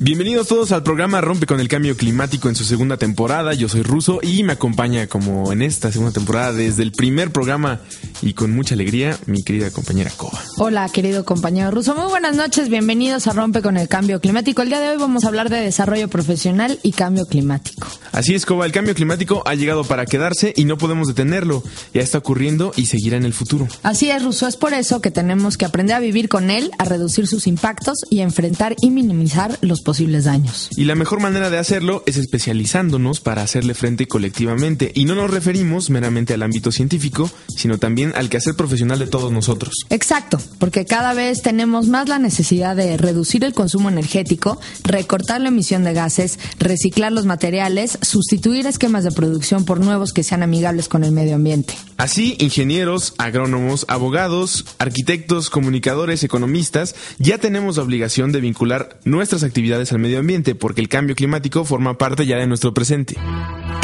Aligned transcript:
Bienvenidos 0.00 0.46
todos 0.46 0.70
al 0.70 0.84
programa 0.84 1.20
Rompe 1.20 1.44
con 1.44 1.58
el 1.58 1.66
Cambio 1.66 1.96
Climático 1.96 2.48
en 2.48 2.54
su 2.54 2.62
segunda 2.62 2.98
temporada. 2.98 3.52
Yo 3.54 3.68
soy 3.68 3.82
Ruso 3.82 4.20
y 4.22 4.44
me 4.44 4.52
acompaña 4.52 5.08
como 5.08 5.52
en 5.52 5.60
esta 5.60 5.90
segunda 5.90 6.12
temporada 6.12 6.52
desde 6.52 6.84
el 6.84 6.92
primer 6.92 7.32
programa 7.32 7.80
y 8.22 8.34
con 8.34 8.52
mucha 8.52 8.76
alegría 8.76 9.18
mi 9.26 9.42
querida 9.42 9.72
compañera 9.72 10.12
Coba. 10.16 10.40
Hola 10.58 10.88
querido 10.88 11.24
compañero 11.24 11.72
Ruso, 11.72 11.96
muy 11.96 12.08
buenas 12.08 12.36
noches, 12.36 12.68
bienvenidos 12.68 13.26
a 13.26 13.32
Rompe 13.32 13.60
con 13.60 13.76
el 13.76 13.88
Cambio 13.88 14.20
Climático. 14.20 14.62
El 14.62 14.68
día 14.68 14.78
de 14.78 14.90
hoy 14.90 14.98
vamos 14.98 15.24
a 15.24 15.28
hablar 15.28 15.50
de 15.50 15.60
desarrollo 15.60 16.06
profesional 16.06 16.78
y 16.84 16.92
cambio 16.92 17.26
climático. 17.26 17.88
Así 18.12 18.36
es, 18.36 18.46
Coba, 18.46 18.66
el 18.66 18.72
cambio 18.72 18.94
climático 18.94 19.42
ha 19.46 19.56
llegado 19.56 19.82
para 19.82 20.06
quedarse 20.06 20.52
y 20.56 20.64
no 20.64 20.78
podemos 20.78 21.08
detenerlo. 21.08 21.64
Ya 21.92 22.02
está 22.02 22.18
ocurriendo 22.18 22.72
y 22.76 22.86
seguirá 22.86 23.16
en 23.16 23.24
el 23.24 23.32
futuro. 23.32 23.66
Así 23.82 24.10
es, 24.10 24.22
Ruso, 24.22 24.46
es 24.46 24.56
por 24.56 24.74
eso 24.74 25.00
que 25.00 25.10
tenemos 25.10 25.56
que 25.56 25.64
aprender 25.64 25.96
a 25.96 26.00
vivir 26.00 26.28
con 26.28 26.50
él, 26.50 26.70
a 26.78 26.84
reducir 26.84 27.26
sus 27.26 27.48
impactos 27.48 27.98
y 28.10 28.20
a 28.20 28.22
enfrentar 28.22 28.76
y 28.80 28.90
minimizar 28.90 29.58
los 29.60 29.82
posibles 29.88 30.24
daños. 30.24 30.68
Y 30.76 30.84
la 30.84 30.94
mejor 30.94 31.18
manera 31.18 31.48
de 31.48 31.56
hacerlo 31.56 32.02
es 32.04 32.18
especializándonos 32.18 33.20
para 33.20 33.40
hacerle 33.40 33.72
frente 33.72 34.06
colectivamente. 34.06 34.92
Y 34.94 35.06
no 35.06 35.14
nos 35.14 35.30
referimos 35.30 35.88
meramente 35.88 36.34
al 36.34 36.42
ámbito 36.42 36.70
científico, 36.72 37.30
sino 37.56 37.78
también 37.78 38.12
al 38.14 38.28
quehacer 38.28 38.54
profesional 38.54 38.98
de 38.98 39.06
todos 39.06 39.32
nosotros. 39.32 39.72
Exacto, 39.88 40.38
porque 40.58 40.84
cada 40.84 41.14
vez 41.14 41.40
tenemos 41.40 41.88
más 41.88 42.06
la 42.06 42.18
necesidad 42.18 42.76
de 42.76 42.98
reducir 42.98 43.44
el 43.44 43.54
consumo 43.54 43.88
energético, 43.88 44.60
recortar 44.84 45.40
la 45.40 45.48
emisión 45.48 45.84
de 45.84 45.94
gases, 45.94 46.38
reciclar 46.58 47.10
los 47.12 47.24
materiales, 47.24 47.98
sustituir 48.02 48.66
esquemas 48.66 49.04
de 49.04 49.10
producción 49.12 49.64
por 49.64 49.80
nuevos 49.80 50.12
que 50.12 50.22
sean 50.22 50.42
amigables 50.42 50.88
con 50.88 51.02
el 51.02 51.12
medio 51.12 51.36
ambiente. 51.36 51.72
Así, 51.96 52.36
ingenieros, 52.40 53.14
agrónomos, 53.16 53.86
abogados, 53.88 54.66
arquitectos, 54.78 55.48
comunicadores, 55.48 56.24
economistas, 56.24 56.94
ya 57.18 57.38
tenemos 57.38 57.78
la 57.78 57.84
obligación 57.84 58.32
de 58.32 58.42
vincular 58.42 58.98
nuestras 59.04 59.44
actividades 59.44 59.77
al 59.92 59.98
medio 59.98 60.18
ambiente 60.18 60.54
porque 60.54 60.80
el 60.80 60.88
cambio 60.88 61.14
climático 61.14 61.64
forma 61.64 61.96
parte 61.96 62.26
ya 62.26 62.36
de 62.36 62.46
nuestro 62.46 62.74
presente. 62.74 63.16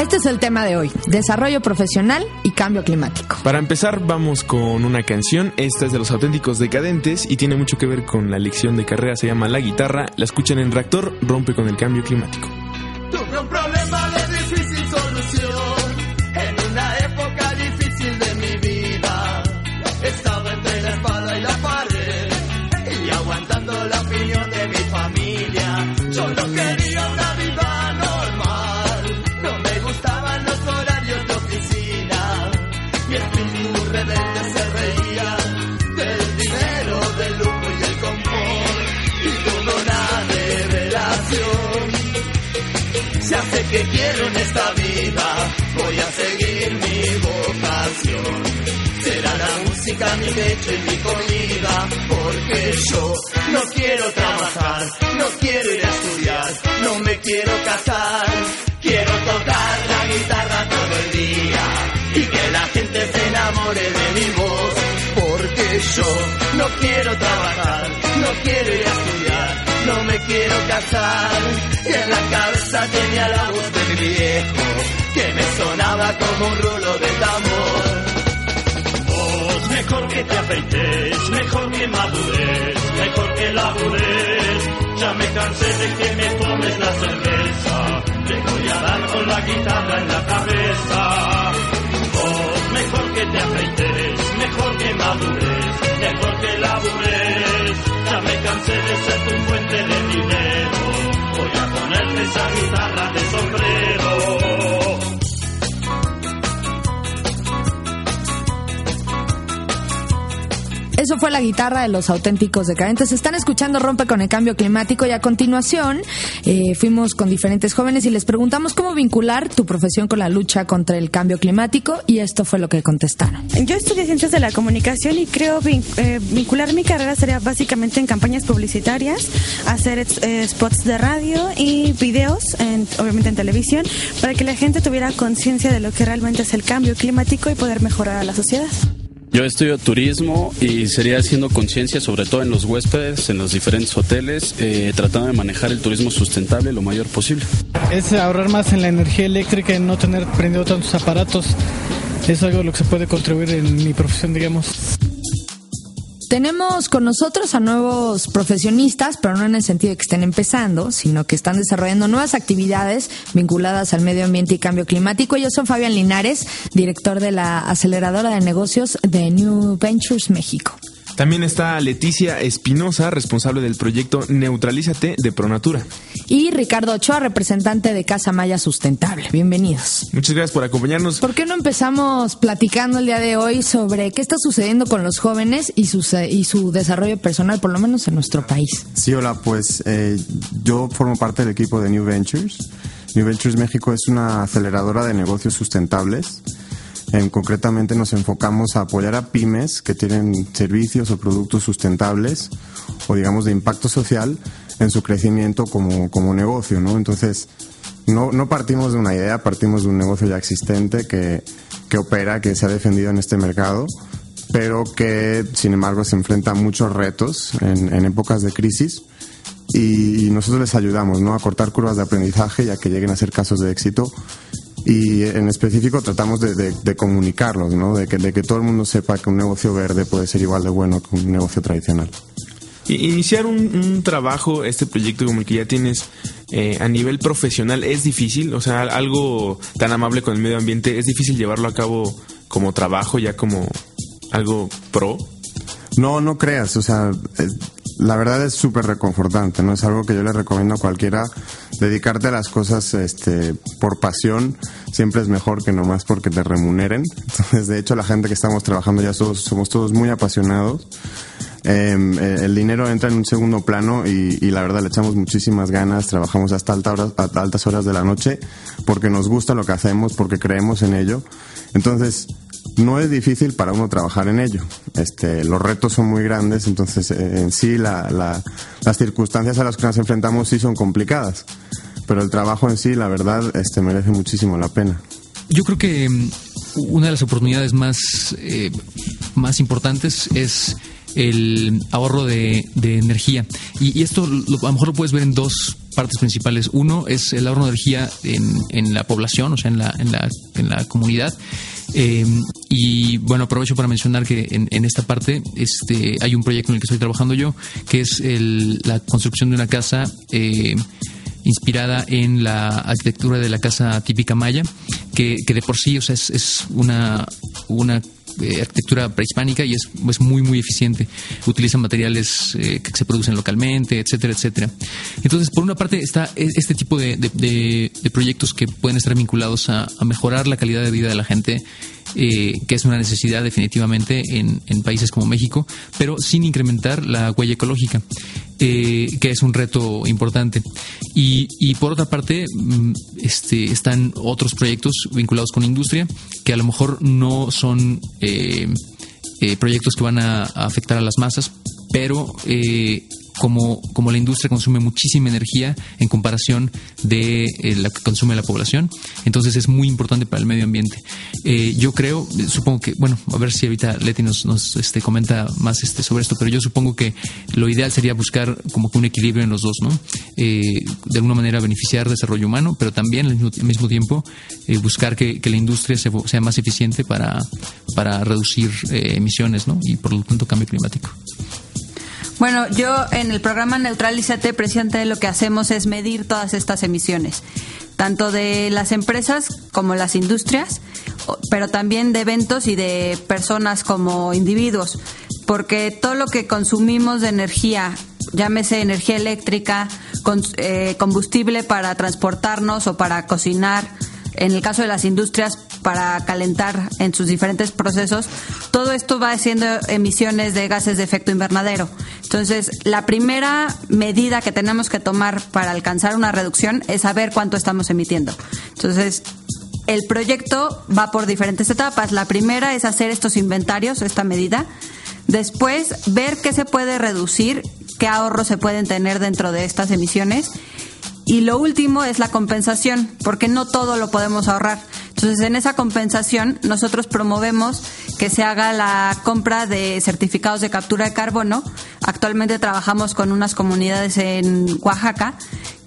Este 0.00 0.16
es 0.16 0.26
el 0.26 0.38
tema 0.38 0.64
de 0.64 0.76
hoy, 0.76 0.90
desarrollo 1.06 1.60
profesional 1.60 2.26
y 2.42 2.50
cambio 2.50 2.84
climático. 2.84 3.36
Para 3.42 3.58
empezar, 3.58 4.04
vamos 4.04 4.44
con 4.44 4.84
una 4.84 5.02
canción. 5.02 5.52
Esta 5.56 5.86
es 5.86 5.92
de 5.92 5.98
los 5.98 6.10
auténticos 6.10 6.58
decadentes 6.58 7.26
y 7.30 7.36
tiene 7.36 7.56
mucho 7.56 7.78
que 7.78 7.86
ver 7.86 8.04
con 8.04 8.30
la 8.30 8.38
lección 8.38 8.76
de 8.76 8.84
carrera, 8.84 9.16
se 9.16 9.28
llama 9.28 9.48
La 9.48 9.60
Guitarra. 9.60 10.06
La 10.16 10.24
escuchan 10.24 10.58
en 10.58 10.72
Reactor, 10.72 11.16
rompe 11.22 11.54
con 11.54 11.68
el 11.68 11.76
cambio 11.76 12.02
climático. 12.02 12.48
Tuve 13.10 13.38
un 13.38 13.46
problema 13.46 14.03
leche 50.34 50.74
y 50.74 50.90
mi 50.90 50.96
comida, 50.98 51.88
porque 52.08 52.72
yo 52.90 53.14
no 53.52 53.60
quiero 53.74 54.12
trabajar, 54.12 54.82
no 55.18 55.26
quiero 55.40 55.74
ir 55.74 55.86
a 55.86 55.90
estudiar, 55.90 56.52
no 56.82 56.98
me 57.00 57.20
quiero 57.20 57.52
casar. 57.64 58.64
Quiero 58.84 59.12
tocar 59.12 59.78
la 59.88 60.06
guitarra 60.12 60.68
todo 60.68 60.96
el 61.04 61.10
día 61.12 61.64
y 62.16 62.26
que 62.26 62.50
la 62.50 62.60
gente 62.68 63.12
se 63.12 63.28
enamore 63.28 63.80
de 63.80 64.20
mi 64.20 64.30
voz, 64.32 64.74
porque 65.14 65.80
yo 65.96 66.18
no 66.58 66.66
quiero 66.80 67.16
trabajar, 67.16 67.90
no 68.20 68.28
quiero 68.42 68.74
ir 68.74 68.86
a 68.86 68.92
estudiar, 68.92 69.64
no 69.86 70.04
me 70.04 70.18
quiero 70.26 70.54
casar. 70.68 71.40
Y 71.86 71.92
en 71.94 72.10
la 72.10 72.20
cabeza 72.30 72.86
tenía 72.88 73.28
la 73.28 73.50
voz 73.52 73.72
de 73.72 73.84
mi 73.94 74.08
viejo, 74.08 74.64
que 75.14 75.32
me 75.32 75.42
sonaba 75.56 76.18
como 76.18 76.46
un 76.46 76.58
rulo 76.58 76.98
de 76.98 77.08
tambor. 77.08 77.83
Mejor 79.94 80.08
que 80.08 80.24
te 80.24 80.36
afeites, 80.36 81.30
mejor 81.30 81.70
que 81.70 81.86
madures, 81.86 82.78
mejor 82.98 83.34
que 83.34 83.52
labures. 83.52 84.70
Ya 84.98 85.14
me 85.14 85.26
cansé 85.26 85.66
de 85.66 85.94
que 85.94 86.16
me 86.16 86.34
tomes 86.34 86.78
la 86.80 86.92
cerveza, 86.94 88.02
te 88.26 88.34
voy 88.34 88.68
a 88.70 88.80
dar 88.82 89.06
con 89.06 89.28
la 89.28 89.40
guitarra 89.40 90.00
en 90.00 90.08
la 90.08 90.26
cabeza. 90.26 91.52
Vos 92.12 92.72
mejor 92.72 93.12
que 93.14 93.26
te 93.26 93.38
afeites, 93.38 94.36
mejor 94.36 94.76
que 94.78 94.94
madures, 94.94 95.74
mejor 96.00 96.40
que 96.40 96.58
labures. 96.58 97.78
Ya 98.10 98.20
me 98.20 98.36
cansé 98.42 98.72
de 98.72 98.96
ser 98.96 99.20
tu 99.28 99.44
fuente 99.44 99.76
de 99.76 100.08
dinero, 100.12 100.78
voy 101.36 101.50
a 101.56 101.66
ponerte 101.72 102.22
esa 102.24 102.50
guitarra 102.50 103.12
de 103.12 103.20
sombrero. 103.30 103.93
Eso 111.04 111.18
fue 111.18 111.30
la 111.30 111.42
guitarra 111.42 111.82
de 111.82 111.88
los 111.88 112.08
auténticos 112.08 112.66
decadentes. 112.66 113.12
Están 113.12 113.34
escuchando 113.34 113.78
Rompe 113.78 114.06
con 114.06 114.22
el 114.22 114.28
Cambio 114.30 114.56
Climático 114.56 115.04
y 115.04 115.10
a 115.10 115.20
continuación 115.20 116.00
eh, 116.46 116.74
fuimos 116.74 117.14
con 117.14 117.28
diferentes 117.28 117.74
jóvenes 117.74 118.06
y 118.06 118.10
les 118.10 118.24
preguntamos 118.24 118.72
cómo 118.72 118.94
vincular 118.94 119.50
tu 119.50 119.66
profesión 119.66 120.08
con 120.08 120.18
la 120.20 120.30
lucha 120.30 120.64
contra 120.66 120.96
el 120.96 121.10
cambio 121.10 121.38
climático 121.38 121.98
y 122.06 122.20
esto 122.20 122.46
fue 122.46 122.58
lo 122.58 122.70
que 122.70 122.82
contestaron. 122.82 123.46
Yo 123.66 123.76
estudié 123.76 124.06
ciencias 124.06 124.32
de 124.32 124.40
la 124.40 124.50
comunicación 124.50 125.18
y 125.18 125.26
creo 125.26 125.60
vin- 125.60 125.84
eh, 125.98 126.20
vincular 126.22 126.72
mi 126.72 126.84
carrera 126.84 127.14
sería 127.16 127.38
básicamente 127.38 128.00
en 128.00 128.06
campañas 128.06 128.44
publicitarias, 128.46 129.28
hacer 129.66 129.98
eh, 130.22 130.46
spots 130.48 130.84
de 130.84 130.96
radio 130.96 131.50
y 131.54 131.92
videos, 132.00 132.54
en- 132.58 132.88
obviamente 132.98 133.28
en 133.28 133.36
televisión, 133.36 133.84
para 134.22 134.32
que 134.32 134.44
la 134.44 134.54
gente 134.56 134.80
tuviera 134.80 135.12
conciencia 135.12 135.70
de 135.70 135.80
lo 135.80 135.92
que 135.92 136.06
realmente 136.06 136.40
es 136.40 136.54
el 136.54 136.62
cambio 136.62 136.94
climático 136.94 137.50
y 137.50 137.54
poder 137.56 137.82
mejorar 137.82 138.16
a 138.16 138.24
la 138.24 138.32
sociedad. 138.34 138.64
Yo 139.34 139.44
estudio 139.44 139.78
turismo 139.78 140.54
y 140.60 140.86
sería 140.86 141.18
haciendo 141.18 141.48
conciencia 141.48 142.00
sobre 142.00 142.24
todo 142.24 142.42
en 142.42 142.50
los 142.50 142.64
huéspedes, 142.64 143.30
en 143.30 143.38
los 143.38 143.50
diferentes 143.50 143.96
hoteles, 143.96 144.54
eh, 144.60 144.92
tratando 144.94 145.26
de 145.26 145.32
manejar 145.32 145.72
el 145.72 145.80
turismo 145.80 146.12
sustentable 146.12 146.72
lo 146.72 146.82
mayor 146.82 147.08
posible. 147.08 147.44
es 147.90 148.12
ahorrar 148.12 148.48
más 148.48 148.72
en 148.72 148.82
la 148.82 148.86
energía 148.86 149.26
eléctrica 149.26 149.74
y 149.74 149.80
no 149.80 149.98
tener 149.98 150.24
prendido 150.24 150.64
tantos 150.64 150.94
aparatos. 150.94 151.46
Es 152.28 152.44
algo 152.44 152.60
a 152.60 152.62
lo 152.62 152.70
que 152.70 152.78
se 152.78 152.84
puede 152.84 153.08
contribuir 153.08 153.50
en 153.50 153.74
mi 153.74 153.92
profesión, 153.92 154.34
digamos. 154.34 154.98
Tenemos 156.28 156.88
con 156.88 157.04
nosotros 157.04 157.54
a 157.54 157.60
nuevos 157.60 158.28
profesionistas, 158.28 159.16
pero 159.20 159.36
no 159.36 159.44
en 159.44 159.54
el 159.54 159.62
sentido 159.62 159.90
de 159.90 159.96
que 159.96 160.02
estén 160.02 160.22
empezando, 160.22 160.90
sino 160.90 161.24
que 161.24 161.34
están 161.36 161.56
desarrollando 161.56 162.08
nuevas 162.08 162.34
actividades 162.34 163.10
vinculadas 163.32 163.94
al 163.94 164.00
medio 164.00 164.24
ambiente 164.24 164.54
y 164.54 164.58
cambio 164.58 164.86
climático. 164.86 165.36
Ellos 165.36 165.52
son 165.54 165.66
Fabián 165.66 165.94
Linares, 165.94 166.46
director 166.72 167.20
de 167.20 167.32
la 167.32 167.58
aceleradora 167.58 168.30
de 168.30 168.40
negocios 168.40 168.98
de 169.02 169.30
New 169.30 169.76
Ventures 169.78 170.30
México. 170.30 170.76
También 171.16 171.44
está 171.44 171.80
Leticia 171.80 172.40
Espinosa, 172.40 173.08
responsable 173.10 173.60
del 173.60 173.76
proyecto 173.76 174.24
Neutralízate 174.28 175.14
de 175.16 175.32
Pronatura. 175.32 175.84
Y 176.26 176.50
Ricardo 176.50 176.92
Ochoa, 176.92 177.20
representante 177.20 177.94
de 177.94 178.04
Casa 178.04 178.32
Maya 178.32 178.58
Sustentable. 178.58 179.28
Bienvenidos. 179.30 180.08
Muchas 180.12 180.34
gracias 180.34 180.50
por 180.50 180.64
acompañarnos. 180.64 181.20
¿Por 181.20 181.34
qué 181.34 181.46
no 181.46 181.54
empezamos 181.54 182.34
platicando 182.34 182.98
el 182.98 183.06
día 183.06 183.20
de 183.20 183.36
hoy 183.36 183.62
sobre 183.62 184.10
qué 184.10 184.22
está 184.22 184.36
sucediendo 184.38 184.86
con 184.86 185.04
los 185.04 185.18
jóvenes 185.18 185.72
y 185.76 185.86
su, 185.86 186.04
y 186.28 186.44
su 186.44 186.72
desarrollo 186.72 187.16
personal, 187.16 187.60
por 187.60 187.70
lo 187.70 187.78
menos 187.78 188.08
en 188.08 188.14
nuestro 188.14 188.44
país? 188.44 188.86
Sí, 188.94 189.14
hola, 189.14 189.34
pues 189.34 189.84
eh, 189.86 190.18
yo 190.64 190.88
formo 190.90 191.16
parte 191.16 191.42
del 191.42 191.52
equipo 191.52 191.80
de 191.80 191.90
New 191.90 192.04
Ventures. 192.04 192.70
New 193.14 193.24
Ventures 193.24 193.56
México 193.56 193.92
es 193.92 194.08
una 194.08 194.42
aceleradora 194.42 195.06
de 195.06 195.14
negocios 195.14 195.54
sustentables. 195.54 196.42
En, 197.12 197.30
concretamente 197.30 197.94
nos 197.94 198.12
enfocamos 198.12 198.76
a 198.76 198.82
apoyar 198.82 199.14
a 199.14 199.30
pymes 199.30 199.82
que 199.82 199.94
tienen 199.94 200.48
servicios 200.52 201.10
o 201.10 201.18
productos 201.18 201.62
sustentables 201.62 202.50
o 203.06 203.14
digamos 203.14 203.44
de 203.44 203.52
impacto 203.52 203.88
social 203.88 204.38
en 204.80 204.90
su 204.90 205.02
crecimiento 205.02 205.64
como, 205.64 206.10
como 206.10 206.34
negocio, 206.34 206.80
¿no? 206.80 206.96
Entonces, 206.96 207.48
no, 208.06 208.32
no 208.32 208.48
partimos 208.48 208.92
de 208.92 208.98
una 208.98 209.14
idea, 209.14 209.42
partimos 209.42 209.82
de 209.82 209.88
un 209.90 209.98
negocio 209.98 210.26
ya 210.26 210.36
existente 210.36 211.06
que, 211.06 211.44
que 211.88 211.98
opera, 211.98 212.40
que 212.40 212.54
se 212.54 212.66
ha 212.66 212.68
defendido 212.68 213.10
en 213.10 213.18
este 213.18 213.36
mercado, 213.36 213.86
pero 214.52 214.84
que 214.84 215.44
sin 215.54 215.72
embargo 215.74 216.04
se 216.04 216.16
enfrenta 216.16 216.52
a 216.52 216.54
muchos 216.54 216.92
retos 216.92 217.52
en, 217.60 217.94
en 217.94 218.04
épocas 218.04 218.42
de 218.42 218.52
crisis 218.52 219.02
y, 219.72 220.30
nosotros 220.30 220.60
les 220.60 220.74
ayudamos 220.74 221.20
¿no? 221.20 221.34
a 221.34 221.38
cortar 221.38 221.72
curvas 221.72 221.96
de 221.96 222.02
aprendizaje 222.02 222.64
y 222.64 222.70
a 222.70 222.76
que 222.76 222.90
lleguen 222.90 223.10
a 223.10 223.16
ser 223.16 223.30
casos 223.30 223.60
de 223.60 223.70
éxito 223.70 224.12
y 224.86 225.22
en 225.22 225.48
específico 225.48 226.02
tratamos 226.02 226.40
de, 226.40 226.54
de, 226.54 226.72
de 226.82 226.96
comunicarlos, 226.96 227.74
¿no? 227.74 227.96
de, 227.96 228.06
que, 228.06 228.18
de 228.18 228.32
que 228.32 228.42
todo 228.42 228.58
el 228.58 228.64
mundo 228.64 228.84
sepa 228.84 229.18
que 229.18 229.30
un 229.30 229.36
negocio 229.36 229.72
verde 229.72 230.04
puede 230.04 230.26
ser 230.26 230.42
igual 230.42 230.62
de 230.62 230.68
bueno 230.68 231.02
que 231.02 231.16
un 231.16 231.32
negocio 231.32 231.62
tradicional. 231.62 232.10
Iniciar 232.86 233.46
un, 233.46 233.56
un, 233.74 234.02
trabajo, 234.02 234.62
este 234.62 234.84
proyecto 234.84 235.24
como 235.24 235.40
el 235.40 235.46
que 235.46 235.54
ya 235.54 235.64
tienes 235.64 236.04
eh, 236.50 236.76
a 236.80 236.88
nivel 236.88 237.18
profesional, 237.18 237.82
es 237.82 238.04
difícil. 238.04 238.52
O 238.52 238.60
sea, 238.60 238.82
algo 238.82 239.58
tan 239.78 239.90
amable 239.92 240.20
con 240.20 240.36
el 240.36 240.42
medio 240.42 240.58
ambiente, 240.58 240.98
es 240.98 241.06
difícil 241.06 241.38
llevarlo 241.38 241.66
a 241.66 241.72
cabo 241.72 242.14
como 242.48 242.74
trabajo, 242.74 243.18
ya 243.18 243.36
como 243.36 243.66
algo 244.32 244.68
pro. 244.90 245.16
No, 245.96 246.20
no 246.20 246.36
creas. 246.36 246.76
O 246.76 246.82
sea, 246.82 247.10
la 247.98 248.16
verdad 248.16 248.44
es 248.44 248.54
súper 248.54 248.86
reconfortante, 248.86 249.62
¿no? 249.62 249.72
Es 249.72 249.84
algo 249.84 250.02
que 250.02 250.14
yo 250.14 250.22
le 250.22 250.32
recomiendo 250.32 250.74
a 250.74 250.78
cualquiera. 250.78 251.24
Dedicarte 251.80 252.28
a 252.28 252.30
las 252.30 252.48
cosas 252.48 252.94
este, 252.94 253.54
por 253.80 254.00
pasión 254.00 254.56
siempre 254.92 255.22
es 255.22 255.28
mejor 255.28 255.64
que 255.64 255.72
nomás 255.72 256.04
porque 256.04 256.30
te 256.30 256.42
remuneren. 256.42 257.02
Entonces, 257.16 257.66
de 257.66 257.78
hecho, 257.78 257.96
la 257.96 258.04
gente 258.04 258.28
que 258.28 258.34
estamos 258.34 258.62
trabajando 258.62 259.02
ya 259.02 259.12
somos, 259.12 259.68
todos 259.68 259.92
muy 259.92 260.08
apasionados. 260.08 260.86
Em, 261.64 262.18
eh, 262.18 262.44
el 262.44 262.54
dinero 262.54 262.88
entra 262.88 263.08
en 263.08 263.16
un 263.16 263.24
segundo 263.24 263.62
plano 263.62 264.06
y, 264.06 264.38
la 264.50 264.60
verdad 264.60 264.82
le 264.82 264.88
echamos 264.88 265.16
muchísimas 265.16 265.70
ganas, 265.70 266.08
trabajamos 266.08 266.52
hasta 266.52 266.74
alta 266.74 266.94
altas 267.16 267.66
horas 267.66 267.86
de 267.86 267.94
la 267.94 268.04
noche 268.04 268.38
porque 268.84 269.08
nos 269.08 269.28
gusta 269.28 269.54
lo 269.54 269.64
que 269.64 269.72
hacemos, 269.72 270.12
porque 270.12 270.38
creemos 270.38 270.82
en 270.82 270.94
ello. 270.94 271.22
Entonces, 271.72 272.28
no 272.76 272.98
es 273.00 273.10
difícil 273.10 273.54
para 273.54 273.72
uno 273.72 273.88
trabajar 273.88 274.28
en 274.28 274.40
ello. 274.40 274.62
Este, 274.94 275.44
los 275.44 275.60
retos 275.60 275.92
son 275.92 276.06
muy 276.06 276.22
grandes, 276.22 276.66
entonces 276.66 277.10
eh, 277.10 277.40
en 277.40 277.52
sí 277.52 277.78
la, 277.78 278.10
la, 278.10 278.42
las 278.84 278.96
circunstancias 278.96 279.58
a 279.58 279.64
las 279.64 279.76
que 279.76 279.86
nos 279.86 279.96
enfrentamos 279.98 280.48
sí 280.48 280.58
son 280.58 280.74
complicadas, 280.74 281.44
pero 282.06 282.22
el 282.22 282.30
trabajo 282.30 282.68
en 282.68 282.76
sí, 282.76 282.94
la 282.94 283.08
verdad, 283.08 283.54
este, 283.56 283.80
merece 283.80 284.10
muchísimo 284.10 284.58
la 284.58 284.68
pena. 284.68 285.00
Yo 285.48 285.62
creo 285.64 285.78
que 285.78 286.08
mm, 286.08 286.30
una 286.88 287.06
de 287.06 287.12
las 287.12 287.22
oportunidades 287.22 287.72
más, 287.72 287.98
eh, 288.38 288.70
más 289.34 289.60
importantes 289.60 290.28
es 290.34 290.76
el 291.14 291.80
ahorro 291.92 292.24
de, 292.24 292.64
energía. 292.82 293.46
Y, 293.80 294.02
esto 294.02 294.26
lo, 294.26 294.58
a 294.58 294.66
lo 294.66 294.72
mejor 294.72 294.88
lo 294.88 294.94
puedes 294.94 295.12
ver 295.12 295.22
en 295.22 295.32
dos 295.32 295.76
partes 295.94 296.18
principales. 296.18 296.70
Uno 296.72 297.06
es 297.06 297.32
el 297.32 297.46
ahorro 297.46 297.64
de 297.64 297.68
energía 297.70 298.10
en, 298.24 298.94
la 298.94 299.04
población, 299.04 299.52
o 299.52 299.56
sea, 299.56 299.70
en 299.70 299.78
la, 299.78 299.94
en 299.98 300.68
la 300.68 300.84
comunidad. 300.86 301.32
Eh, 301.92 302.24
y 302.68 303.18
bueno, 303.18 303.44
aprovecho 303.44 303.76
para 303.76 303.88
mencionar 303.88 304.24
que 304.24 304.48
en, 304.50 304.68
en, 304.70 304.84
esta 304.84 305.02
parte 305.02 305.42
este, 305.56 306.16
hay 306.20 306.34
un 306.34 306.42
proyecto 306.42 306.72
en 306.72 306.76
el 306.76 306.80
que 306.80 306.86
estoy 306.86 306.98
trabajando 306.98 307.34
yo, 307.34 307.54
que 307.88 308.00
es 308.00 308.20
el, 308.20 308.80
la 308.84 309.00
construcción 309.00 309.50
de 309.50 309.56
una 309.56 309.66
casa 309.66 310.04
eh, 310.32 310.74
inspirada 311.44 312.04
en 312.08 312.42
la 312.42 312.68
arquitectura 312.68 313.38
de 313.38 313.48
la 313.48 313.58
casa 313.58 314.00
típica 314.00 314.34
maya, 314.34 314.62
que, 315.14 315.36
que 315.46 315.54
de 315.54 315.62
por 315.62 315.76
sí 315.76 315.98
o 315.98 316.02
sea, 316.02 316.14
es, 316.14 316.30
es 316.30 316.64
una, 316.70 317.26
una 317.68 318.00
arquitectura 318.60 319.08
prehispánica 319.14 319.64
y 319.64 319.74
es, 319.74 319.88
es, 320.08 320.20
muy, 320.20 320.42
muy 320.42 320.58
eficiente. 320.58 321.06
Utiliza 321.46 321.78
materiales 321.78 322.56
eh, 322.58 322.80
que 322.80 322.90
se 322.96 323.04
producen 323.04 323.34
localmente, 323.34 324.00
etcétera, 324.00 324.32
etcétera. 324.32 324.70
Entonces, 325.22 325.50
por 325.50 325.64
una 325.64 325.74
parte 325.74 325.98
está 325.98 326.30
este 326.36 326.74
tipo 326.74 326.98
de, 326.98 327.16
de, 327.16 328.10
proyectos 328.12 328.54
que 328.54 328.66
pueden 328.66 328.96
estar 328.96 329.14
vinculados 329.14 329.68
a, 329.68 329.88
mejorar 330.04 330.46
la 330.46 330.56
calidad 330.56 330.84
de 330.84 330.90
vida 330.90 331.08
de 331.08 331.14
la 331.14 331.24
gente, 331.24 331.62
eh, 332.14 332.60
que 332.68 332.74
es 332.74 332.84
una 332.84 332.98
necesidad 332.98 333.42
definitivamente 333.42 334.22
en, 334.28 334.60
en, 334.66 334.82
países 334.82 335.10
como 335.10 335.26
México, 335.26 335.66
pero 335.98 336.18
sin 336.18 336.44
incrementar 336.44 337.06
la 337.06 337.32
huella 337.32 337.54
ecológica. 337.54 338.02
Eh, 338.60 339.18
que 339.20 339.30
es 339.30 339.42
un 339.42 339.52
reto 339.52 340.06
importante. 340.06 340.62
Y, 341.12 341.48
y, 341.58 341.74
por 341.74 341.92
otra 341.92 342.04
parte, 342.04 342.44
mm, 342.54 342.92
este, 343.22 343.64
están 343.64 344.12
otros 344.16 344.54
proyectos 344.54 344.92
vinculados 345.12 345.50
con 345.50 345.64
industria 345.64 346.06
que 346.44 346.52
a 346.52 346.56
lo 346.56 346.62
mejor 346.62 347.02
no 347.02 347.50
son 347.50 348.00
eh, 348.20 348.68
eh, 349.40 349.56
proyectos 349.56 349.94
que 349.96 350.04
van 350.04 350.18
a, 350.18 350.44
a, 350.44 350.66
afectar 350.66 350.98
a 350.98 351.00
las 351.00 351.18
masas, 351.18 351.50
pero 351.92 352.34
eh, 352.46 353.08
como, 353.38 353.80
como 353.92 354.10
la 354.10 354.18
industria 354.18 354.48
consume 354.48 354.80
muchísima 354.80 355.28
energía 355.28 355.74
en 355.98 356.08
comparación 356.08 356.70
de 357.02 357.44
eh, 357.44 357.76
la 357.76 357.90
que 357.90 358.02
consume 358.02 358.36
la 358.36 358.42
población, 358.42 358.90
entonces 359.24 359.56
es 359.56 359.68
muy 359.68 359.88
importante 359.88 360.26
para 360.26 360.40
el 360.40 360.46
medio 360.46 360.64
ambiente. 360.64 361.02
Eh, 361.44 361.74
yo 361.76 361.92
creo, 361.92 362.26
supongo 362.48 362.80
que, 362.80 362.94
bueno, 362.94 363.18
a 363.32 363.38
ver 363.38 363.52
si 363.52 363.66
ahorita 363.66 363.98
Leti 363.98 364.22
nos, 364.22 364.46
nos 364.46 364.76
este, 364.76 365.00
comenta 365.00 365.46
más 365.58 365.82
este, 365.82 366.02
sobre 366.02 366.22
esto, 366.22 366.36
pero 366.38 366.50
yo 366.50 366.60
supongo 366.60 366.94
que 366.94 367.14
lo 367.54 367.68
ideal 367.68 367.90
sería 367.90 368.14
buscar 368.14 368.56
como 368.72 368.90
que 368.90 368.98
un 368.98 369.04
equilibrio 369.04 369.44
en 369.44 369.50
los 369.50 369.62
dos, 369.62 369.76
¿no? 369.82 369.90
Eh, 370.36 370.84
de 371.06 371.18
alguna 371.18 371.34
manera 371.34 371.60
beneficiar 371.60 372.08
desarrollo 372.08 372.46
humano, 372.46 372.76
pero 372.78 372.92
también 372.92 373.26
al 373.26 373.34
mismo, 373.34 373.50
al 373.56 373.64
mismo 373.64 373.88
tiempo 373.88 374.24
eh, 374.68 374.78
buscar 374.78 375.16
que, 375.16 375.40
la 375.44 375.56
industria 375.56 375.98
se, 375.98 376.10
sea 376.24 376.40
más 376.40 376.56
eficiente 376.58 377.04
para, 377.04 377.38
para 377.94 378.24
reducir 378.24 378.70
emisiones, 378.90 379.68
¿no? 379.68 379.78
Y 379.82 379.96
por 379.96 380.12
lo 380.12 380.22
tanto 380.22 380.46
cambio 380.46 380.66
climático. 380.66 381.10
Bueno, 382.44 382.68
yo 382.68 382.94
en 383.10 383.30
el 383.30 383.40
programa 383.40 383.78
Neutralízate, 383.78 384.52
presidente, 384.52 385.02
lo 385.06 385.16
que 385.16 385.26
hacemos 385.26 385.70
es 385.70 385.86
medir 385.86 386.28
todas 386.28 386.52
estas 386.52 386.82
emisiones, 386.82 387.42
tanto 387.96 388.30
de 388.30 388.68
las 388.68 388.92
empresas 388.92 389.62
como 389.72 389.94
las 389.94 390.14
industrias, 390.14 390.82
pero 391.50 391.68
también 391.68 392.12
de 392.12 392.20
eventos 392.20 392.66
y 392.66 392.76
de 392.76 393.18
personas 393.28 393.82
como 393.82 394.34
individuos, 394.34 394.98
porque 395.46 395.90
todo 395.90 396.16
lo 396.16 396.26
que 396.26 396.46
consumimos 396.46 397.22
de 397.22 397.28
energía, 397.28 397.94
llámese 398.34 398.82
energía 398.82 399.16
eléctrica, 399.16 399.88
con, 400.22 400.42
eh, 400.58 400.96
combustible 400.98 401.62
para 401.62 401.94
transportarnos 401.94 402.86
o 402.88 402.98
para 402.98 403.24
cocinar, 403.24 403.88
en 404.34 404.52
el 404.52 404.60
caso 404.60 404.82
de 404.82 404.88
las 404.88 405.06
industrias 405.06 405.56
para 405.80 406.22
calentar 406.26 406.90
en 406.98 407.14
sus 407.14 407.26
diferentes 407.26 407.70
procesos, 407.70 408.26
todo 408.70 408.92
esto 408.92 409.18
va 409.18 409.30
haciendo 409.30 409.64
emisiones 409.88 410.52
de 410.52 410.68
gases 410.68 410.98
de 410.98 411.04
efecto 411.04 411.30
invernadero. 411.30 411.88
Entonces, 412.24 412.70
la 412.84 413.06
primera 413.06 413.74
medida 413.88 414.40
que 414.40 414.50
tenemos 414.50 414.90
que 414.90 414.98
tomar 414.98 415.40
para 415.40 415.70
alcanzar 415.70 416.16
una 416.16 416.32
reducción 416.32 416.82
es 416.88 417.02
saber 417.02 417.30
cuánto 417.32 417.56
estamos 417.56 417.90
emitiendo. 417.90 418.34
Entonces, 418.74 419.22
el 419.86 420.00
proyecto 420.08 420.84
va 420.96 421.10
por 421.10 421.26
diferentes 421.26 421.70
etapas. 421.70 422.10
La 422.10 422.24
primera 422.24 422.74
es 422.74 422.84
hacer 422.84 423.10
estos 423.10 423.36
inventarios, 423.36 424.02
esta 424.02 424.24
medida. 424.24 424.66
Después, 425.28 425.94
ver 426.06 426.38
qué 426.42 426.52
se 426.52 426.64
puede 426.64 426.98
reducir, 426.98 427.62
qué 427.98 428.08
ahorros 428.08 428.48
se 428.48 428.58
pueden 428.58 428.86
tener 428.86 429.18
dentro 429.18 429.52
de 429.52 429.64
estas 429.64 429.90
emisiones 429.90 430.50
y 431.26 431.40
lo 431.40 431.58
último 431.58 432.04
es 432.04 432.18
la 432.18 432.28
compensación, 432.28 433.10
porque 433.22 433.48
no 433.48 433.66
todo 433.66 433.96
lo 433.96 434.10
podemos 434.10 434.48
ahorrar. 434.48 434.80
Entonces, 435.24 435.46
en 435.46 435.56
esa 435.56 435.72
compensación, 435.72 436.58
nosotros 436.64 437.06
promovemos 437.06 437.82
que 438.18 438.28
se 438.28 438.42
haga 438.42 438.74
la 438.74 439.16
compra 439.22 439.64
de 439.64 439.98
certificados 440.02 440.60
de 440.60 440.68
captura 440.68 441.06
de 441.06 441.14
carbono. 441.14 441.64
Actualmente 442.02 442.58
trabajamos 442.58 443.14
con 443.14 443.32
unas 443.32 443.54
comunidades 443.54 444.18
en 444.18 444.66
Oaxaca 444.82 445.32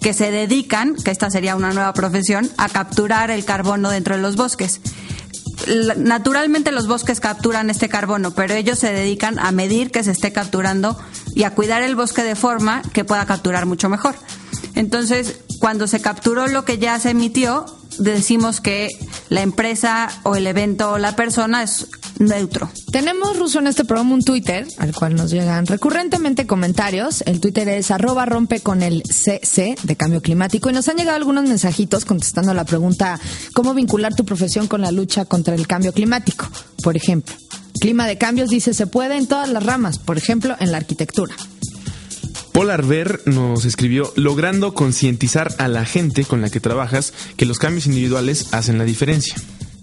que 0.01 0.15
se 0.15 0.31
dedican, 0.31 0.95
que 0.95 1.11
esta 1.11 1.29
sería 1.29 1.55
una 1.55 1.71
nueva 1.71 1.93
profesión, 1.93 2.49
a 2.57 2.67
capturar 2.67 3.29
el 3.29 3.45
carbono 3.45 3.91
dentro 3.91 4.15
de 4.15 4.23
los 4.23 4.37
bosques 4.37 4.81
naturalmente 5.97 6.71
los 6.71 6.87
bosques 6.87 7.19
capturan 7.19 7.71
este 7.71 7.89
carbono, 7.89 8.31
pero 8.31 8.53
ellos 8.53 8.77
se 8.77 8.93
dedican 8.93 9.39
a 9.39 9.51
medir 9.51 9.89
que 9.89 10.03
se 10.03 10.11
esté 10.11 10.31
capturando 10.31 10.97
y 11.33 11.43
a 11.43 11.55
cuidar 11.55 11.81
el 11.81 11.95
bosque 11.95 12.23
de 12.23 12.35
forma 12.35 12.83
que 12.93 13.03
pueda 13.03 13.25
capturar 13.25 13.65
mucho 13.65 13.89
mejor. 13.89 14.15
Entonces, 14.75 15.39
cuando 15.59 15.87
se 15.87 15.99
capturó 15.99 16.47
lo 16.47 16.63
que 16.63 16.77
ya 16.77 16.99
se 16.99 17.09
emitió, 17.09 17.65
decimos 17.99 18.61
que 18.61 18.89
la 19.29 19.41
empresa 19.41 20.09
o 20.23 20.35
el 20.35 20.47
evento 20.47 20.91
o 20.91 20.97
la 20.97 21.15
persona 21.15 21.63
es 21.63 21.87
neutro. 22.19 22.69
Tenemos, 22.91 23.37
Ruso, 23.37 23.59
en 23.59 23.67
este 23.67 23.85
programa 23.85 24.13
un 24.13 24.23
Twitter 24.23 24.67
al 24.77 24.93
cual 24.93 25.15
nos 25.15 25.31
llegan 25.31 25.65
recurrentemente 25.65 26.47
comentarios. 26.47 27.23
El 27.25 27.39
Twitter 27.39 27.67
es 27.69 27.91
arroba 27.91 28.25
rompe 28.25 28.59
con 28.59 28.81
el 28.81 29.03
CC 29.03 29.75
de 29.83 29.95
cambio 29.95 30.21
climático 30.21 30.69
y 30.69 30.73
nos 30.73 30.87
han 30.87 30.97
llegado 30.97 31.17
algunos 31.17 31.47
mensajitos 31.47 32.05
contestando 32.05 32.53
la 32.53 32.65
pregunta 32.65 33.19
¿cómo 33.53 33.73
vincular 33.73 34.15
tu 34.15 34.25
profesión 34.25 34.67
con 34.67 34.81
la 34.81 34.91
lucha 34.91 35.25
contra 35.25 35.55
el 35.55 35.67
cambio 35.67 35.93
climático? 35.93 36.47
Por 36.83 36.95
ejemplo, 36.95 37.35
Clima 37.79 38.07
de 38.07 38.17
Cambios 38.17 38.49
dice 38.49 38.73
se 38.73 38.87
puede 38.87 39.17
en 39.17 39.27
todas 39.27 39.49
las 39.49 39.63
ramas, 39.63 39.99
por 39.99 40.17
ejemplo, 40.17 40.55
en 40.59 40.71
la 40.71 40.77
arquitectura. 40.77 41.35
Polar 42.57 42.83
Ver 42.83 43.21
nos 43.27 43.65
escribió, 43.65 44.11
logrando 44.15 44.73
concientizar 44.73 45.53
a 45.59 45.67
la 45.67 45.85
gente 45.85 46.25
con 46.25 46.41
la 46.41 46.49
que 46.49 46.59
trabajas 46.59 47.13
que 47.35 47.45
los 47.45 47.59
cambios 47.59 47.85
individuales 47.85 48.51
hacen 48.51 48.79
la 48.79 48.83
diferencia. 48.83 49.35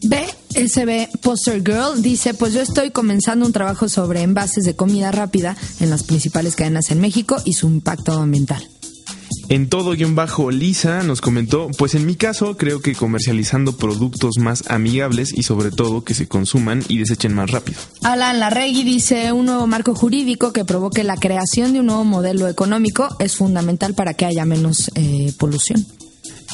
B 0.03 0.27
SB 0.57 1.21
Poster 1.23 1.63
Girl 1.65 2.03
dice, 2.03 2.35
pues 2.35 2.53
yo 2.53 2.63
estoy 2.63 2.91
comenzando 2.91 3.47
un 3.47 3.53
trabajo 3.53 3.89
sobre 3.89 4.23
envases 4.23 4.65
de 4.65 4.75
comida 4.75 5.13
rápida 5.13 5.57
en 5.79 5.89
las 5.89 6.03
principales 6.03 6.57
cadenas 6.57 6.91
en 6.91 7.01
México 7.01 7.37
y 7.45 7.53
su 7.53 7.69
impacto 7.69 8.11
ambiental. 8.11 8.69
En 9.49 9.69
todo 9.69 9.93
guion 9.93 10.15
bajo, 10.15 10.51
Lisa 10.51 11.03
nos 11.03 11.21
comentó, 11.21 11.69
pues 11.77 11.95
en 11.95 12.07
mi 12.07 12.17
caso 12.17 12.57
creo 12.57 12.81
que 12.81 12.95
comercializando 12.95 13.77
productos 13.77 14.39
más 14.39 14.71
amigables 14.71 15.33
y 15.37 15.43
sobre 15.43 15.71
todo 15.71 16.03
que 16.03 16.15
se 16.15 16.27
consuman 16.27 16.83
y 16.89 16.99
desechen 16.99 17.35
más 17.35 17.51
rápido. 17.51 17.79
Alan 18.03 18.41
Larregui 18.41 18.85
dice, 18.85 19.33
un 19.33 19.47
nuevo 19.47 19.67
marco 19.67 19.95
jurídico 19.95 20.53
que 20.53 20.65
provoque 20.65 21.05
la 21.05 21.17
creación 21.17 21.73
de 21.73 21.81
un 21.81 21.87
nuevo 21.87 22.05
modelo 22.05 22.49
económico 22.49 23.09
es 23.19 23.37
fundamental 23.37 23.95
para 23.95 24.15
que 24.15 24.25
haya 24.25 24.45
menos 24.45 24.91
eh, 24.95 25.33
polución. 25.39 25.85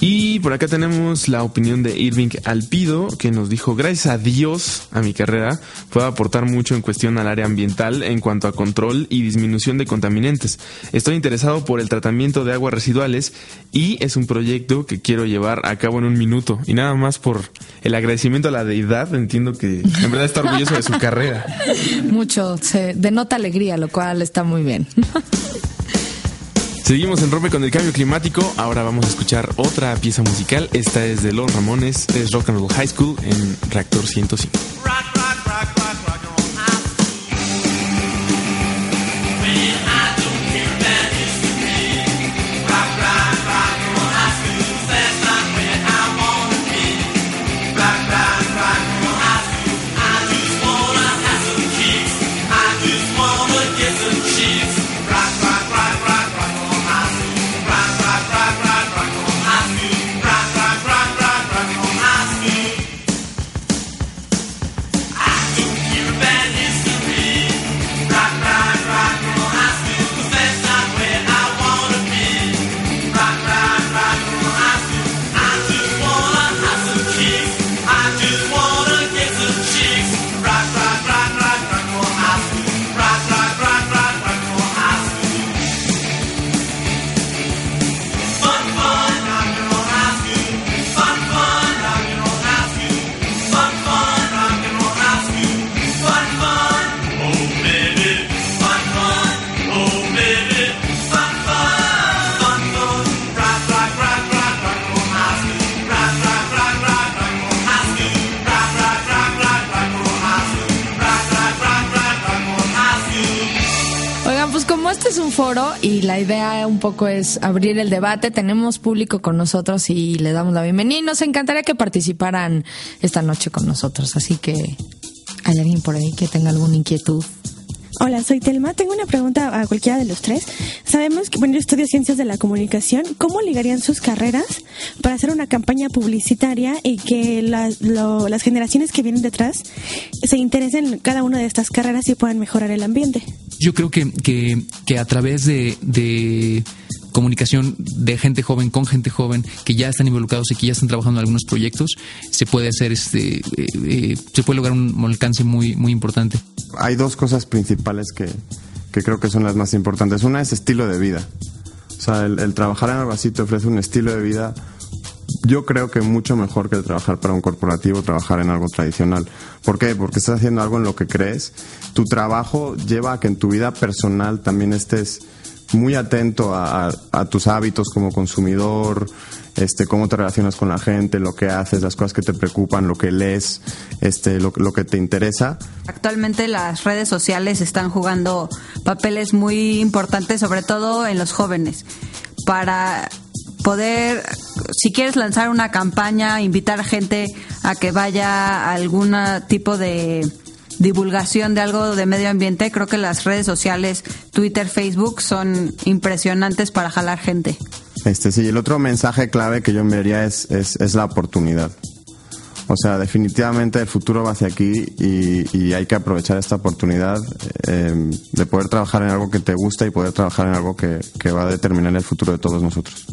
Y 0.00 0.38
por 0.40 0.54
acá 0.54 0.66
tenemos 0.66 1.28
la 1.28 1.42
opinión 1.42 1.82
de 1.82 1.98
Irving 1.98 2.30
Alpido, 2.44 3.08
que 3.18 3.30
nos 3.30 3.50
dijo, 3.50 3.76
gracias 3.76 4.06
a 4.06 4.16
Dios 4.16 4.88
a 4.92 5.02
mi 5.02 5.12
carrera, 5.12 5.60
puedo 5.90 6.06
aportar 6.06 6.46
mucho 6.46 6.74
en 6.74 6.80
cuestión 6.80 7.18
al 7.18 7.28
área 7.28 7.44
ambiental 7.44 8.02
en 8.02 8.20
cuanto 8.20 8.48
a 8.48 8.52
control 8.52 9.06
y 9.10 9.20
disminución 9.20 9.76
de 9.76 9.84
contaminantes. 9.84 10.58
Estoy 10.92 11.16
interesado 11.16 11.66
por 11.66 11.80
el 11.80 11.90
tratamiento 11.90 12.44
de 12.44 12.54
aguas 12.54 12.72
residuales 12.72 13.34
y 13.72 14.02
es 14.02 14.16
un 14.16 14.26
proyecto 14.26 14.86
que 14.86 15.02
quiero 15.02 15.26
llevar 15.26 15.60
a 15.64 15.76
cabo 15.76 15.98
en 15.98 16.04
un 16.04 16.14
minuto. 16.14 16.60
Y 16.66 16.72
nada 16.72 16.94
más 16.94 17.18
por 17.18 17.42
el 17.82 17.94
agradecimiento 17.94 18.48
a 18.48 18.52
la 18.52 18.64
deidad, 18.64 19.14
entiendo 19.14 19.52
que 19.52 19.80
en 19.80 20.10
verdad 20.10 20.24
está 20.24 20.40
orgulloso 20.40 20.76
de 20.76 20.82
su 20.82 20.92
carrera. 20.98 21.44
Mucho, 22.10 22.56
se 22.56 22.94
denota 22.94 23.36
alegría, 23.36 23.76
lo 23.76 23.88
cual 23.88 24.22
está 24.22 24.44
muy 24.44 24.62
bien. 24.62 24.86
Seguimos 26.84 27.22
en 27.22 27.30
Rompe 27.30 27.50
con 27.50 27.62
el 27.64 27.70
Cambio 27.70 27.92
Climático. 27.92 28.52
Ahora 28.56 28.82
vamos 28.82 29.04
a 29.06 29.08
escuchar 29.08 29.48
otra 29.56 29.94
pieza 29.96 30.22
musical. 30.22 30.68
Esta 30.72 31.04
es 31.04 31.22
de 31.22 31.32
Los 31.32 31.54
Ramones, 31.54 32.08
es 32.10 32.30
Rock 32.32 32.48
and 32.50 32.58
Roll 32.58 32.72
High 32.72 32.88
School 32.88 33.16
en 33.22 33.56
Reactor 33.70 34.06
105. 34.06 34.58
Oigan, 34.84 35.09
foro 115.42 115.72
y 115.80 116.02
la 116.02 116.20
idea 116.20 116.66
un 116.66 116.80
poco 116.80 117.08
es 117.08 117.38
abrir 117.40 117.78
el 117.78 117.88
debate, 117.88 118.30
tenemos 118.30 118.78
público 118.78 119.22
con 119.22 119.38
nosotros 119.38 119.88
y 119.88 120.16
le 120.16 120.32
damos 120.32 120.52
la 120.52 120.62
bienvenida 120.62 120.98
y 120.98 121.02
nos 121.02 121.22
encantaría 121.22 121.62
que 121.62 121.74
participaran 121.74 122.66
esta 123.00 123.22
noche 123.22 123.50
con 123.50 123.66
nosotros. 123.66 124.16
Así 124.16 124.36
que, 124.36 124.76
¿hay 125.44 125.58
alguien 125.58 125.80
por 125.80 125.94
ahí 125.94 126.12
que 126.12 126.28
tenga 126.28 126.50
alguna 126.50 126.76
inquietud? 126.76 127.24
Hola, 127.98 128.22
soy 128.22 128.38
Telma. 128.40 128.72
Tengo 128.74 128.92
una 128.94 129.04
pregunta 129.06 129.60
a 129.60 129.66
cualquiera 129.66 129.98
de 129.98 130.04
los 130.04 130.22
tres. 130.22 130.44
Sabemos 130.84 131.28
que, 131.28 131.38
bueno, 131.38 131.54
yo 131.54 131.60
estudio 131.60 131.86
ciencias 131.86 132.16
de 132.16 132.24
la 132.24 132.38
comunicación. 132.38 133.02
¿Cómo 133.18 133.40
ligarían 133.40 133.80
sus 133.80 134.00
carreras 134.00 134.44
para 135.02 135.16
hacer 135.16 135.30
una 135.30 135.46
campaña 135.48 135.88
publicitaria 135.88 136.76
y 136.82 136.96
que 136.98 137.42
las, 137.42 137.80
lo- 137.82 138.28
las 138.28 138.42
generaciones 138.42 138.92
que 138.92 139.02
vienen 139.02 139.22
detrás 139.22 139.62
se 140.22 140.36
interesen 140.38 140.86
en 140.94 140.98
cada 141.00 141.22
una 141.24 141.38
de 141.38 141.46
estas 141.46 141.68
carreras 141.70 142.08
y 142.08 142.14
puedan 142.14 142.38
mejorar 142.38 142.70
el 142.70 142.82
ambiente? 142.84 143.22
Yo 143.58 143.74
creo 143.74 143.90
que, 143.90 144.10
que, 144.12 144.62
que 144.86 144.98
a 144.98 145.04
través 145.04 145.44
de, 145.44 145.76
de 145.82 146.62
comunicación 147.12 147.76
de 147.78 148.18
gente 148.18 148.42
joven 148.42 148.70
con 148.70 148.86
gente 148.86 149.10
joven 149.10 149.44
que 149.64 149.74
ya 149.74 149.88
están 149.88 150.06
involucrados 150.06 150.50
y 150.50 150.54
que 150.54 150.66
ya 150.66 150.72
están 150.72 150.88
trabajando 150.88 151.20
en 151.20 151.26
algunos 151.26 151.44
proyectos, 151.44 151.96
se 152.30 152.46
puede 152.46 152.68
hacer 152.68 152.92
este, 152.92 153.36
eh, 153.36 153.66
eh, 153.84 154.16
se 154.32 154.42
puede 154.42 154.56
lograr 154.56 154.72
un 154.72 155.04
alcance 155.04 155.44
muy, 155.44 155.76
muy 155.76 155.92
importante. 155.92 156.38
Hay 156.78 156.96
dos 156.96 157.16
cosas 157.16 157.46
principales 157.46 158.12
que, 158.12 158.28
que 158.92 159.02
creo 159.02 159.20
que 159.20 159.28
son 159.28 159.44
las 159.44 159.56
más 159.56 159.74
importantes. 159.74 160.22
Una 160.24 160.40
es 160.40 160.52
estilo 160.52 160.86
de 160.86 160.98
vida. 160.98 161.26
O 161.96 162.00
sea, 162.00 162.24
el, 162.24 162.54
trabajar 162.54 162.90
en 162.90 163.10
así 163.10 163.30
te 163.30 163.42
ofrece 163.42 163.66
un 163.66 163.78
estilo 163.78 164.14
de 164.14 164.22
vida, 164.22 164.54
yo 165.44 165.64
creo 165.64 165.90
que 165.90 166.00
mucho 166.00 166.34
mejor 166.34 166.70
que 166.70 166.76
el 166.76 166.82
trabajar 166.82 167.20
para 167.20 167.34
un 167.34 167.40
corporativo, 167.40 168.02
trabajar 168.02 168.40
en 168.40 168.50
algo 168.50 168.66
tradicional. 168.68 169.28
¿Por 169.64 169.78
qué? 169.78 169.94
Porque 169.94 170.18
estás 170.18 170.36
haciendo 170.36 170.62
algo 170.62 170.78
en 170.78 170.84
lo 170.84 170.96
que 170.96 171.06
crees. 171.06 171.52
Tu 171.92 172.04
trabajo 172.04 172.74
lleva 172.74 173.12
a 173.12 173.20
que 173.20 173.28
en 173.28 173.36
tu 173.36 173.48
vida 173.48 173.72
personal 173.72 174.40
también 174.40 174.72
estés 174.72 175.20
muy 175.72 175.94
atento 175.94 176.54
a, 176.54 176.90
tus 177.30 177.46
hábitos 177.46 177.88
como 177.92 178.10
consumidor, 178.12 179.06
este, 179.56 179.86
cómo 179.86 180.08
te 180.08 180.16
relacionas 180.16 180.56
con 180.56 180.68
la 180.68 180.78
gente, 180.78 181.18
lo 181.18 181.34
que 181.34 181.48
haces, 181.48 181.82
las 181.82 181.96
cosas 181.96 182.12
que 182.12 182.22
te 182.22 182.32
preocupan, 182.32 182.88
lo 182.88 182.94
que 182.94 183.12
lees, 183.12 183.60
este, 184.00 184.40
lo, 184.40 184.52
lo 184.56 184.72
que 184.72 184.84
te 184.84 184.96
interesa. 184.96 185.58
Actualmente 185.86 186.48
las 186.48 186.84
redes 186.84 187.08
sociales 187.08 187.60
están 187.60 187.90
jugando 187.90 188.48
papeles 188.84 189.34
muy 189.34 189.80
importantes, 189.80 190.40
sobre 190.40 190.62
todo 190.62 191.06
en 191.06 191.18
los 191.18 191.32
jóvenes, 191.32 191.84
para 192.46 193.08
poder, 193.62 194.22
si 194.72 194.92
quieres 194.92 195.16
lanzar 195.16 195.50
una 195.50 195.70
campaña, 195.70 196.40
invitar 196.40 196.84
gente 196.84 197.26
a 197.62 197.74
que 197.74 197.92
vaya 197.92 198.64
a 198.64 198.72
algún 198.72 199.14
tipo 199.48 199.76
de 199.76 200.26
divulgación 200.80 201.54
de 201.54 201.60
algo 201.60 201.94
de 201.94 202.06
medio 202.06 202.28
ambiente, 202.28 202.72
creo 202.72 202.88
que 202.88 202.98
las 202.98 203.24
redes 203.24 203.46
sociales, 203.46 204.02
Twitter, 204.32 204.68
Facebook, 204.68 205.20
son 205.22 205.72
impresionantes 205.84 206.72
para 206.72 206.90
jalar 206.90 207.18
gente. 207.18 207.56
Este, 208.04 208.32
sí, 208.32 208.48
el 208.48 208.56
otro 208.56 208.78
mensaje 208.78 209.30
clave 209.30 209.62
que 209.62 209.72
yo 209.72 209.80
enviaría 209.80 210.24
es, 210.24 210.50
es, 210.50 210.76
es 210.76 210.94
la 210.94 211.04
oportunidad. 211.04 211.70
O 212.66 212.76
sea, 212.76 212.98
definitivamente 212.98 213.80
el 213.80 213.88
futuro 213.88 214.22
va 214.22 214.30
hacia 214.30 214.46
aquí 214.46 214.72
y, 214.98 215.72
hay 215.72 215.86
que 215.86 215.96
aprovechar 215.96 216.38
esta 216.38 216.54
oportunidad 216.54 217.18
eh, 217.66 218.10
de 218.32 218.46
poder 218.46 218.68
trabajar 218.68 219.02
en 219.02 219.10
algo 219.10 219.28
que 219.28 219.40
te 219.40 219.54
gusta 219.54 219.86
y 219.86 219.90
poder 219.90 220.12
trabajar 220.12 220.46
en 220.46 220.54
algo 220.54 220.76
que, 220.76 221.00
que 221.18 221.32
va 221.32 221.42
a 221.42 221.46
determinar 221.46 221.94
el 221.94 222.02
futuro 222.02 222.32
de 222.32 222.38
todos 222.38 222.62
nosotros. 222.62 223.06